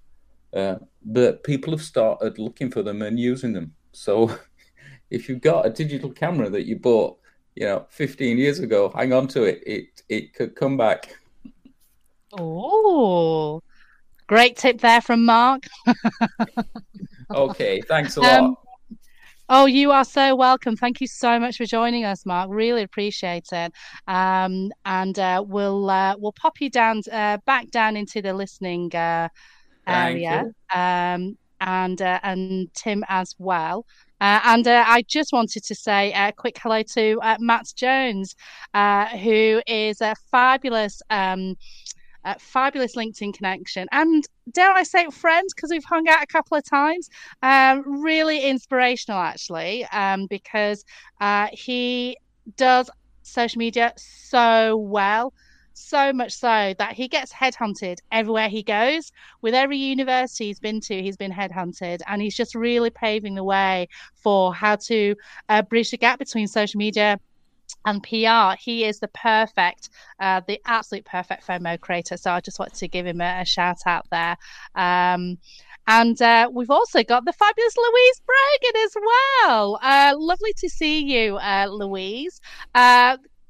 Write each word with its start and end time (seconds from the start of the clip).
Uh, 0.53 0.77
but 1.05 1.45
people 1.45 1.73
have 1.73 1.83
started 1.83 2.39
looking 2.39 2.71
for 2.71 2.83
them 2.83 3.03
and 3.03 3.19
using 3.19 3.53
them. 3.53 3.75
So 3.93 4.37
if 5.11 5.29
you've 5.29 5.41
got 5.41 5.67
a 5.67 5.71
digital 5.71 6.11
camera 6.11 6.49
that 6.51 6.67
you 6.67 6.77
bought, 6.79 7.19
you 7.55 7.67
know, 7.67 7.87
15 7.91 8.39
years 8.39 8.61
ago, 8.61 8.91
hang 8.95 9.13
on 9.13 9.29
to 9.29 9.45
it. 9.45 9.63
It 9.67 10.03
it 10.09 10.35
could 10.35 10.57
come 10.57 10.77
back. 10.77 11.15
Oh, 12.39 13.63
great 14.27 14.57
tip 14.57 14.81
there 14.81 15.03
from 15.03 15.25
Mark. 15.25 15.65
okay, 17.35 17.83
thanks 17.83 18.17
a 18.17 18.23
lot. 18.23 18.41
Um, 18.41 18.57
oh, 19.51 19.67
you 19.67 19.91
are 19.91 20.05
so 20.05 20.35
welcome. 20.35 20.77
Thank 20.77 21.03
you 21.03 21.07
so 21.07 21.39
much 21.39 21.59
for 21.59 21.67
joining 21.67 22.05
us, 22.07 22.25
Mark. 22.25 22.49
Really 22.51 22.83
appreciate 22.83 23.49
it. 23.53 23.73
Um, 24.07 24.73
and 24.87 25.19
uh, 25.19 25.45
we'll 25.47 25.91
uh, 25.91 26.17
we'll 26.19 26.33
pop 26.33 26.59
you 26.63 26.71
down 26.71 27.03
uh, 27.13 27.37
back 27.45 27.71
down 27.71 27.97
into 27.97 28.23
the 28.23 28.33
listening 28.33 28.95
uh, 28.97 29.29
area, 29.87 30.45
um, 30.75 31.37
and 31.61 32.01
uh, 32.03 32.21
and 32.23 32.73
Tim 32.75 33.05
as 33.09 33.35
well. 33.39 33.87
Uh, 34.21 34.41
and 34.45 34.69
uh, 34.69 34.85
I 34.87 35.03
just 35.03 35.33
wanted 35.33 35.65
to 35.65 35.75
say 35.75 36.13
a 36.13 36.31
quick 36.31 36.57
hello 36.63 36.83
to 36.95 37.19
uh, 37.23 37.37
Matt 37.41 37.73
Jones, 37.75 38.37
uh, 38.73 39.07
who 39.07 39.61
is 39.67 40.01
a 40.01 40.15
fabulous, 40.31 41.03
um, 41.11 41.57
a 42.25 42.39
fabulous 42.39 42.95
LinkedIn 42.95 43.35
connection, 43.35 43.89
and 43.91 44.25
dare 44.53 44.71
I 44.71 44.85
say, 44.85 45.07
friends, 45.11 45.53
because 45.55 45.71
we've 45.71 45.85
hung 45.85 46.09
out 46.09 46.23
a 46.23 46.27
couple 46.29 46.57
of 46.57 46.65
times. 46.65 47.11
Um, 47.43 48.03
really 48.03 48.43
inspirational, 48.43 49.19
actually, 49.19 49.87
um, 49.87 50.27
because 50.27 50.85
uh, 51.21 51.49
he 51.53 52.17
does 52.57 52.89
social 53.23 53.59
media 53.59 53.93
so 53.97 54.77
well 54.77 55.33
so 55.75 56.13
much 56.13 56.33
so 56.33 56.75
that 56.79 56.93
he 56.93 57.09
gets 57.09 57.33
headhunted 57.33 57.99
everywhere 58.11 58.49
he 58.49 58.63
goes. 58.63 59.13
With 59.41 59.55
every 59.55 59.79
university 59.79 60.47
he's 60.47 60.61
been 60.61 60.81
to, 60.81 61.03
he's 61.03 61.17
been 61.17 61.33
headhunted, 61.33 62.01
and 62.07 62.23
he's 62.23 62.37
just 62.37 62.55
really 62.55 62.91
paving 62.91 63.35
the 63.35 63.45
way 63.45 63.89
for 64.15 64.55
how 64.55 64.77
to 64.77 65.15
uh, 65.49 65.63
bridge 65.63 65.91
the 65.91 65.99
gap 65.99 66.19
between 66.19 66.47
social 66.47 66.79
media 66.79 67.19
and 67.85 68.03
PR. 68.03 68.57
He 68.61 68.85
is 68.85 69.01
the 69.01 69.09
perfect, 69.09 69.91
uh, 70.21 70.41
the 70.47 70.61
absolute 70.67 71.05
perfect 71.05 71.47
FOMO 71.47 71.81
creator. 71.81 72.17
So 72.17 72.31
I 72.31 72.41
just 72.41 72.59
wanted 72.59 72.75
to 72.75 72.89
give 72.89 73.07
him 73.07 73.21
a, 73.21 73.41
a 73.41 73.45
shout 73.45 73.79
out 73.87 74.07
there. 74.11 74.37
Um, 74.75 75.39
and 75.87 76.21
uh, 76.23 76.49
we've 76.53 76.71
also 76.71 77.03
got 77.03 77.25
the 77.25 77.33
fabulous 77.33 77.77
Louise 77.77 78.23
Brogan 78.25 78.83
as 78.85 78.97
well. 79.05 79.79
Uh, 79.83 80.15
lovely 80.17 80.53
to 80.59 80.69
see 80.69 81.01
you, 81.01 81.37
uh, 81.39 81.67
Louise. 81.69 82.41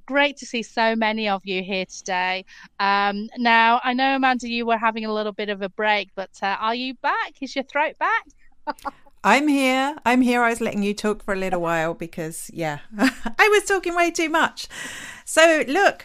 Great 0.06 0.36
to 0.38 0.46
see 0.46 0.62
so 0.62 0.96
many 0.96 1.28
of 1.28 1.42
you 1.44 1.62
here 1.62 1.86
today. 1.86 2.44
Um, 2.80 3.28
now, 3.38 3.80
I 3.84 3.92
know, 3.92 4.16
Amanda, 4.16 4.48
you 4.48 4.66
were 4.66 4.78
having 4.78 5.04
a 5.04 5.12
little 5.12 5.32
bit 5.32 5.48
of 5.48 5.62
a 5.62 5.68
break, 5.68 6.10
but 6.14 6.30
uh, 6.42 6.56
are 6.60 6.74
you 6.74 6.94
back? 6.94 7.34
Is 7.40 7.54
your 7.54 7.64
throat 7.64 7.96
back? 7.98 8.26
I'm 9.24 9.46
here. 9.46 9.96
I'm 10.04 10.20
here. 10.20 10.42
I 10.42 10.50
was 10.50 10.60
letting 10.60 10.82
you 10.82 10.94
talk 10.94 11.22
for 11.22 11.32
a 11.32 11.36
little 11.36 11.60
while 11.60 11.94
because, 11.94 12.50
yeah, 12.52 12.78
I 12.98 13.48
was 13.48 13.64
talking 13.64 13.94
way 13.94 14.10
too 14.10 14.28
much. 14.28 14.66
So, 15.24 15.62
look, 15.68 16.04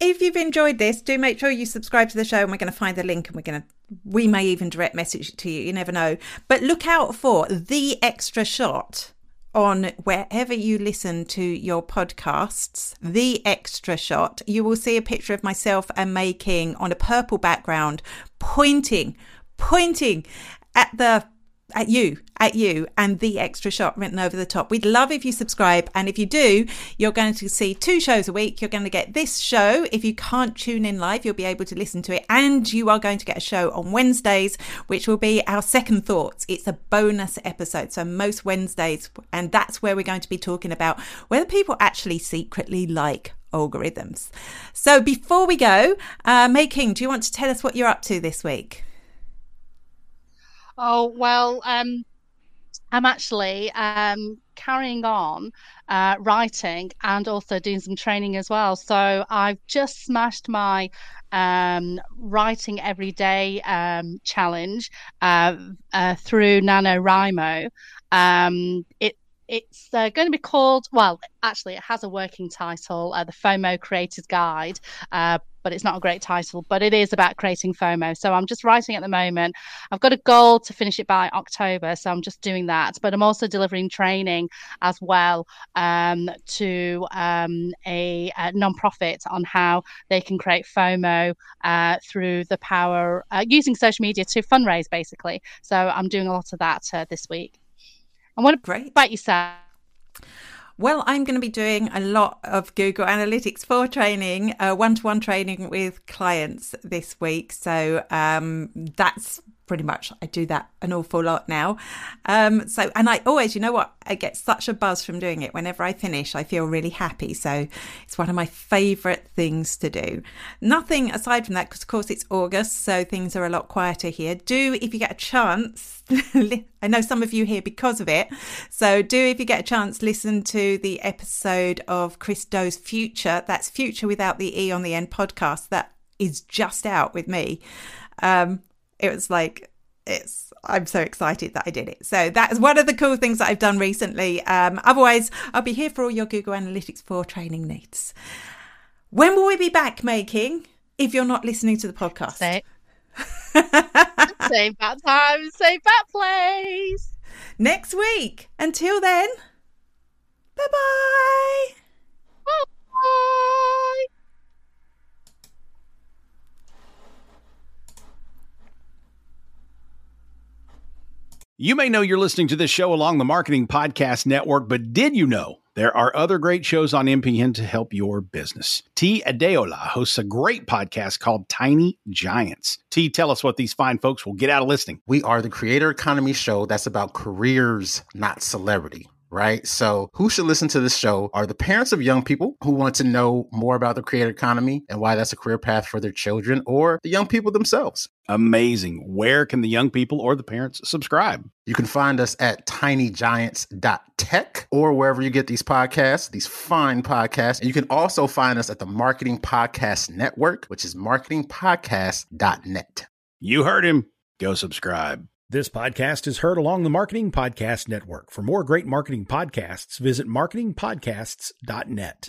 if 0.00 0.20
you've 0.20 0.36
enjoyed 0.36 0.78
this, 0.78 1.00
do 1.00 1.18
make 1.18 1.38
sure 1.38 1.50
you 1.50 1.66
subscribe 1.66 2.08
to 2.10 2.16
the 2.16 2.24
show 2.24 2.38
and 2.38 2.50
we're 2.50 2.56
going 2.56 2.72
to 2.72 2.76
find 2.76 2.96
the 2.96 3.04
link 3.04 3.28
and 3.28 3.36
we're 3.36 3.42
going 3.42 3.62
to, 3.62 3.68
we 4.04 4.26
may 4.26 4.44
even 4.44 4.70
direct 4.70 4.96
message 4.96 5.30
it 5.30 5.38
to 5.38 5.50
you. 5.50 5.62
You 5.62 5.72
never 5.72 5.92
know. 5.92 6.16
But 6.48 6.62
look 6.62 6.86
out 6.86 7.14
for 7.14 7.46
the 7.46 8.02
extra 8.02 8.44
shot 8.44 9.12
on 9.56 9.84
wherever 10.04 10.52
you 10.52 10.78
listen 10.78 11.24
to 11.24 11.42
your 11.42 11.82
podcasts, 11.82 12.94
the 13.00 13.44
extra 13.46 13.96
shot, 13.96 14.42
you 14.46 14.62
will 14.62 14.76
see 14.76 14.96
a 14.96 15.02
picture 15.02 15.32
of 15.32 15.42
myself 15.42 15.90
and 15.96 16.12
May 16.12 16.34
King 16.34 16.76
on 16.76 16.92
a 16.92 16.96
purple 16.96 17.38
background, 17.38 18.02
pointing, 18.38 19.16
pointing 19.56 20.26
at 20.74 20.90
the 20.94 21.24
at 21.76 21.90
you, 21.90 22.18
at 22.38 22.54
you, 22.54 22.88
and 22.96 23.18
the 23.20 23.38
extra 23.38 23.70
shot 23.70 23.96
written 23.98 24.18
over 24.18 24.34
the 24.34 24.46
top. 24.46 24.70
We'd 24.70 24.86
love 24.86 25.12
if 25.12 25.26
you 25.26 25.30
subscribe. 25.30 25.90
And 25.94 26.08
if 26.08 26.18
you 26.18 26.24
do, 26.24 26.66
you're 26.96 27.12
going 27.12 27.34
to 27.34 27.48
see 27.50 27.74
two 27.74 28.00
shows 28.00 28.28
a 28.28 28.32
week. 28.32 28.60
You're 28.62 28.70
going 28.70 28.84
to 28.84 28.90
get 28.90 29.12
this 29.12 29.36
show. 29.36 29.86
If 29.92 30.02
you 30.02 30.14
can't 30.14 30.56
tune 30.56 30.86
in 30.86 30.98
live, 30.98 31.24
you'll 31.24 31.34
be 31.34 31.44
able 31.44 31.66
to 31.66 31.78
listen 31.78 32.00
to 32.02 32.14
it. 32.14 32.24
And 32.30 32.72
you 32.72 32.88
are 32.88 32.98
going 32.98 33.18
to 33.18 33.26
get 33.26 33.36
a 33.36 33.40
show 33.40 33.70
on 33.72 33.92
Wednesdays, 33.92 34.56
which 34.86 35.06
will 35.06 35.18
be 35.18 35.46
our 35.46 35.60
second 35.60 36.06
thoughts. 36.06 36.46
It's 36.48 36.66
a 36.66 36.78
bonus 36.88 37.38
episode. 37.44 37.92
So 37.92 38.04
most 38.04 38.46
Wednesdays, 38.46 39.10
and 39.30 39.52
that's 39.52 39.82
where 39.82 39.94
we're 39.94 40.02
going 40.02 40.22
to 40.22 40.28
be 40.28 40.38
talking 40.38 40.72
about 40.72 40.98
whether 41.28 41.44
people 41.44 41.76
actually 41.78 42.18
secretly 42.18 42.86
like 42.86 43.34
algorithms. 43.52 44.30
So 44.72 45.02
before 45.02 45.46
we 45.46 45.56
go, 45.56 45.96
uh, 46.24 46.48
May 46.48 46.68
King, 46.68 46.94
do 46.94 47.04
you 47.04 47.08
want 47.10 47.24
to 47.24 47.32
tell 47.32 47.50
us 47.50 47.62
what 47.62 47.76
you're 47.76 47.86
up 47.86 48.00
to 48.02 48.18
this 48.18 48.42
week? 48.42 48.82
Oh 50.78 51.12
well, 51.16 51.60
um, 51.64 52.04
I'm 52.92 53.04
actually 53.06 53.72
um, 53.72 54.38
carrying 54.56 55.04
on 55.04 55.50
uh, 55.88 56.16
writing 56.20 56.90
and 57.02 57.28
also 57.28 57.58
doing 57.58 57.80
some 57.80 57.96
training 57.96 58.36
as 58.36 58.50
well. 58.50 58.76
So 58.76 59.24
I've 59.30 59.58
just 59.68 60.04
smashed 60.04 60.48
my 60.48 60.90
um, 61.32 62.00
writing 62.18 62.80
every 62.80 63.12
day 63.12 63.60
um, 63.62 64.18
challenge 64.24 64.90
uh, 65.22 65.56
uh, 65.92 66.14
through 66.16 66.62
NaNoWriMo. 66.62 67.68
Um, 68.12 68.86
it 69.00 69.16
it's 69.48 69.88
uh, 69.94 70.10
going 70.10 70.26
to 70.26 70.32
be 70.32 70.38
called 70.38 70.86
well 70.92 71.20
actually 71.42 71.74
it 71.74 71.82
has 71.86 72.02
a 72.02 72.08
working 72.08 72.48
title 72.50 73.12
uh, 73.14 73.22
the 73.22 73.32
fomo 73.32 73.78
creators 73.78 74.26
guide 74.26 74.78
uh, 75.12 75.38
but 75.66 75.72
it's 75.72 75.82
not 75.82 75.96
a 75.96 76.00
great 76.00 76.22
title 76.22 76.64
but 76.68 76.80
it 76.80 76.94
is 76.94 77.12
about 77.12 77.36
creating 77.38 77.74
fomo. 77.74 78.16
So 78.16 78.32
i'm 78.32 78.46
just 78.46 78.62
writing 78.62 78.94
at 78.94 79.02
the 79.02 79.08
moment. 79.08 79.52
I've 79.90 79.98
got 79.98 80.12
a 80.12 80.16
goal 80.18 80.60
to 80.60 80.72
finish 80.72 81.00
it 81.00 81.08
by 81.08 81.28
october 81.30 81.96
so 81.96 82.08
i'm 82.08 82.22
just 82.22 82.40
doing 82.40 82.66
that. 82.66 82.92
But 83.02 83.12
i'm 83.12 83.22
also 83.28 83.48
delivering 83.48 83.88
training 83.88 84.48
as 84.80 84.96
well 85.00 85.44
um, 85.74 86.30
to 86.58 87.04
um, 87.10 87.72
a, 87.84 88.30
a 88.38 88.52
non-profit 88.52 89.24
on 89.28 89.42
how 89.42 89.82
they 90.08 90.20
can 90.20 90.38
create 90.38 90.66
fomo 90.66 91.34
uh, 91.64 91.96
through 92.08 92.44
the 92.44 92.58
power 92.58 93.24
uh, 93.32 93.44
using 93.48 93.74
social 93.74 94.04
media 94.04 94.24
to 94.24 94.42
fundraise 94.42 94.88
basically. 94.88 95.42
So 95.62 95.76
i'm 95.76 96.08
doing 96.08 96.28
a 96.28 96.32
lot 96.32 96.52
of 96.52 96.60
that 96.60 96.82
uh, 96.92 97.06
this 97.10 97.26
week. 97.28 97.58
And 98.36 98.44
what 98.44 98.62
Great. 98.62 98.90
about 98.90 99.10
yourself? 99.10 99.56
Well, 100.78 101.04
I'm 101.06 101.24
going 101.24 101.36
to 101.36 101.40
be 101.40 101.48
doing 101.48 101.88
a 101.94 102.00
lot 102.00 102.38
of 102.44 102.74
Google 102.74 103.06
Analytics 103.06 103.64
4 103.64 103.88
training, 103.88 104.54
one 104.60 104.94
to 104.96 105.02
one 105.02 105.20
training 105.20 105.70
with 105.70 106.04
clients 106.04 106.74
this 106.84 107.16
week. 107.18 107.52
So 107.52 108.04
um, 108.10 108.70
that's 108.96 109.40
pretty 109.66 109.82
much 109.82 110.12
I 110.22 110.26
do 110.26 110.46
that 110.46 110.70
an 110.80 110.92
awful 110.92 111.22
lot 111.22 111.48
now. 111.48 111.76
Um, 112.24 112.68
so, 112.68 112.90
and 112.94 113.08
I 113.08 113.20
always, 113.26 113.54
you 113.54 113.60
know 113.60 113.72
what, 113.72 113.92
I 114.06 114.14
get 114.14 114.36
such 114.36 114.68
a 114.68 114.74
buzz 114.74 115.04
from 115.04 115.18
doing 115.18 115.42
it. 115.42 115.52
Whenever 115.54 115.82
I 115.82 115.92
finish, 115.92 116.34
I 116.34 116.44
feel 116.44 116.64
really 116.64 116.90
happy. 116.90 117.34
So, 117.34 117.66
it's 118.04 118.16
one 118.16 118.28
of 118.28 118.36
my 118.36 118.46
favorite 118.46 119.28
things 119.34 119.76
to 119.78 119.90
do. 119.90 120.22
Nothing 120.60 121.10
aside 121.10 121.46
from 121.46 121.54
that, 121.54 121.68
because 121.68 121.82
of 121.82 121.88
course 121.88 122.10
it's 122.10 122.24
August, 122.30 122.84
so 122.84 123.04
things 123.04 123.36
are 123.36 123.44
a 123.44 123.50
lot 123.50 123.68
quieter 123.68 124.08
here. 124.08 124.34
Do, 124.34 124.78
if 124.80 124.94
you 124.94 125.00
get 125.00 125.12
a 125.12 125.14
chance, 125.14 126.02
I 126.10 126.88
know 126.88 127.00
some 127.00 127.22
of 127.22 127.32
you 127.32 127.44
here 127.44 127.62
because 127.62 128.00
of 128.00 128.08
it. 128.08 128.28
So, 128.70 129.02
do, 129.02 129.18
if 129.18 129.38
you 129.38 129.44
get 129.44 129.60
a 129.60 129.64
chance, 129.64 130.02
listen 130.02 130.42
to 130.44 130.78
the 130.78 131.00
episode 131.02 131.80
of 131.88 132.18
Chris 132.18 132.44
Do's 132.44 132.76
Futur. 132.76 133.42
That's 133.46 133.68
Future 133.68 134.06
without 134.06 134.38
the 134.38 134.60
E 134.60 134.70
on 134.70 134.82
the 134.82 134.94
end 134.94 135.10
podcast. 135.10 135.68
That 135.70 135.92
is 136.18 136.40
just 136.40 136.86
out 136.86 137.14
with 137.14 137.28
me. 137.28 137.60
Um, 138.22 138.60
it 138.98 139.12
was 139.12 139.30
like 139.30 139.70
it's 140.06 140.52
I'm 140.64 140.86
so 140.86 141.00
excited 141.00 141.54
that 141.54 141.64
I 141.66 141.70
did 141.70 141.88
it. 141.88 142.04
So 142.06 142.30
that's 142.30 142.58
one 142.58 142.78
of 142.78 142.86
the 142.86 142.94
cool 142.94 143.16
things 143.16 143.38
that 143.38 143.48
I've 143.48 143.58
done 143.58 143.78
recently. 143.78 144.42
Um, 144.42 144.80
otherwise, 144.84 145.30
I'll 145.52 145.62
be 145.62 145.72
here 145.72 145.90
for 145.90 146.04
all 146.04 146.10
your 146.10 146.26
Google 146.26 146.54
Analytics 146.54 147.02
4 147.02 147.24
training 147.24 147.66
needs. 147.66 148.14
When 149.10 149.34
will 149.34 149.46
we 149.46 149.56
be 149.56 149.68
back 149.68 150.02
making 150.04 150.66
If 150.98 151.12
you're 151.14 151.24
not 151.24 151.44
listening 151.44 151.76
to 151.78 151.86
the 151.86 151.92
podcast, 151.92 152.34
same, 152.34 152.62
same 154.48 154.72
bad 154.74 155.02
time, 155.04 155.50
same 155.50 155.80
bad 155.84 156.04
place. 156.10 157.12
Next 157.58 157.94
week. 157.94 158.48
Until 158.58 159.00
then, 159.00 159.28
bye-bye. 160.56 161.74
Bye. 162.46 163.42
You 171.58 171.74
may 171.74 171.88
know 171.88 172.02
you're 172.02 172.18
listening 172.18 172.48
to 172.48 172.56
this 172.56 172.70
show 172.70 172.92
along 172.92 173.16
the 173.16 173.24
Marketing 173.24 173.66
Podcast 173.66 174.26
Network, 174.26 174.68
but 174.68 174.92
did 174.92 175.16
you 175.16 175.26
know 175.26 175.60
there 175.74 175.96
are 175.96 176.14
other 176.14 176.36
great 176.36 176.66
shows 176.66 176.92
on 176.92 177.06
MPN 177.06 177.54
to 177.54 177.64
help 177.64 177.94
your 177.94 178.20
business? 178.20 178.82
T. 178.94 179.22
Adeola 179.26 179.78
hosts 179.78 180.18
a 180.18 180.22
great 180.22 180.66
podcast 180.66 181.18
called 181.18 181.48
Tiny 181.48 181.98
Giants. 182.10 182.76
T, 182.90 183.08
tell 183.08 183.30
us 183.30 183.42
what 183.42 183.56
these 183.56 183.72
fine 183.72 183.96
folks 183.96 184.26
will 184.26 184.34
get 184.34 184.50
out 184.50 184.60
of 184.60 184.68
listening. 184.68 185.00
We 185.06 185.22
are 185.22 185.40
the 185.40 185.48
creator 185.48 185.88
economy 185.88 186.34
show 186.34 186.66
that's 186.66 186.86
about 186.86 187.14
careers, 187.14 188.04
not 188.14 188.42
celebrity 188.42 189.08
right? 189.28 189.66
So, 189.66 190.08
who 190.14 190.30
should 190.30 190.46
listen 190.46 190.68
to 190.68 190.80
this 190.80 190.96
show 190.96 191.30
are 191.34 191.46
the 191.46 191.54
parents 191.54 191.92
of 191.92 192.00
young 192.00 192.22
people 192.22 192.56
who 192.62 192.70
want 192.70 192.94
to 192.96 193.04
know 193.04 193.48
more 193.52 193.74
about 193.74 193.96
the 193.96 194.02
creator 194.02 194.30
economy 194.30 194.84
and 194.88 195.00
why 195.00 195.14
that's 195.14 195.32
a 195.32 195.36
career 195.36 195.58
path 195.58 195.86
for 195.86 196.00
their 196.00 196.12
children, 196.12 196.62
or 196.64 197.00
the 197.02 197.10
young 197.10 197.26
people 197.26 197.50
themselves. 197.50 198.08
Amazing. 198.28 199.14
Where 199.14 199.46
can 199.46 199.60
the 199.60 199.68
young 199.68 199.90
people 199.90 200.20
or 200.20 200.34
the 200.34 200.42
parents 200.42 200.80
subscribe? 200.84 201.48
You 201.64 201.74
can 201.74 201.86
find 201.86 202.18
us 202.18 202.34
at 202.40 202.66
tinygiants.tech 202.66 204.66
or 204.70 204.92
wherever 204.92 205.22
you 205.22 205.30
get 205.30 205.46
these 205.46 205.62
podcasts, 205.62 206.30
these 206.30 206.46
fine 206.46 207.02
podcasts. 207.02 207.60
And 207.60 207.68
you 207.68 207.74
can 207.74 207.86
also 207.88 208.26
find 208.26 208.58
us 208.58 208.68
at 208.68 208.80
the 208.80 208.86
Marketing 208.86 209.38
Podcast 209.38 210.10
Network, 210.10 210.66
which 210.66 210.84
is 210.84 210.94
marketingpodcast.net. 210.94 213.06
You 213.38 213.64
heard 213.64 213.84
him. 213.84 214.06
Go 214.40 214.54
subscribe. 214.54 215.26
This 215.48 215.68
podcast 215.68 216.26
is 216.26 216.38
heard 216.38 216.58
along 216.58 216.82
the 216.82 216.90
Marketing 216.90 217.30
Podcast 217.30 217.86
Network. 217.86 218.32
For 218.32 218.42
more 218.42 218.64
great 218.64 218.84
marketing 218.84 219.26
podcasts, 219.26 220.00
visit 220.00 220.26
marketingpodcasts.net. 220.26 222.24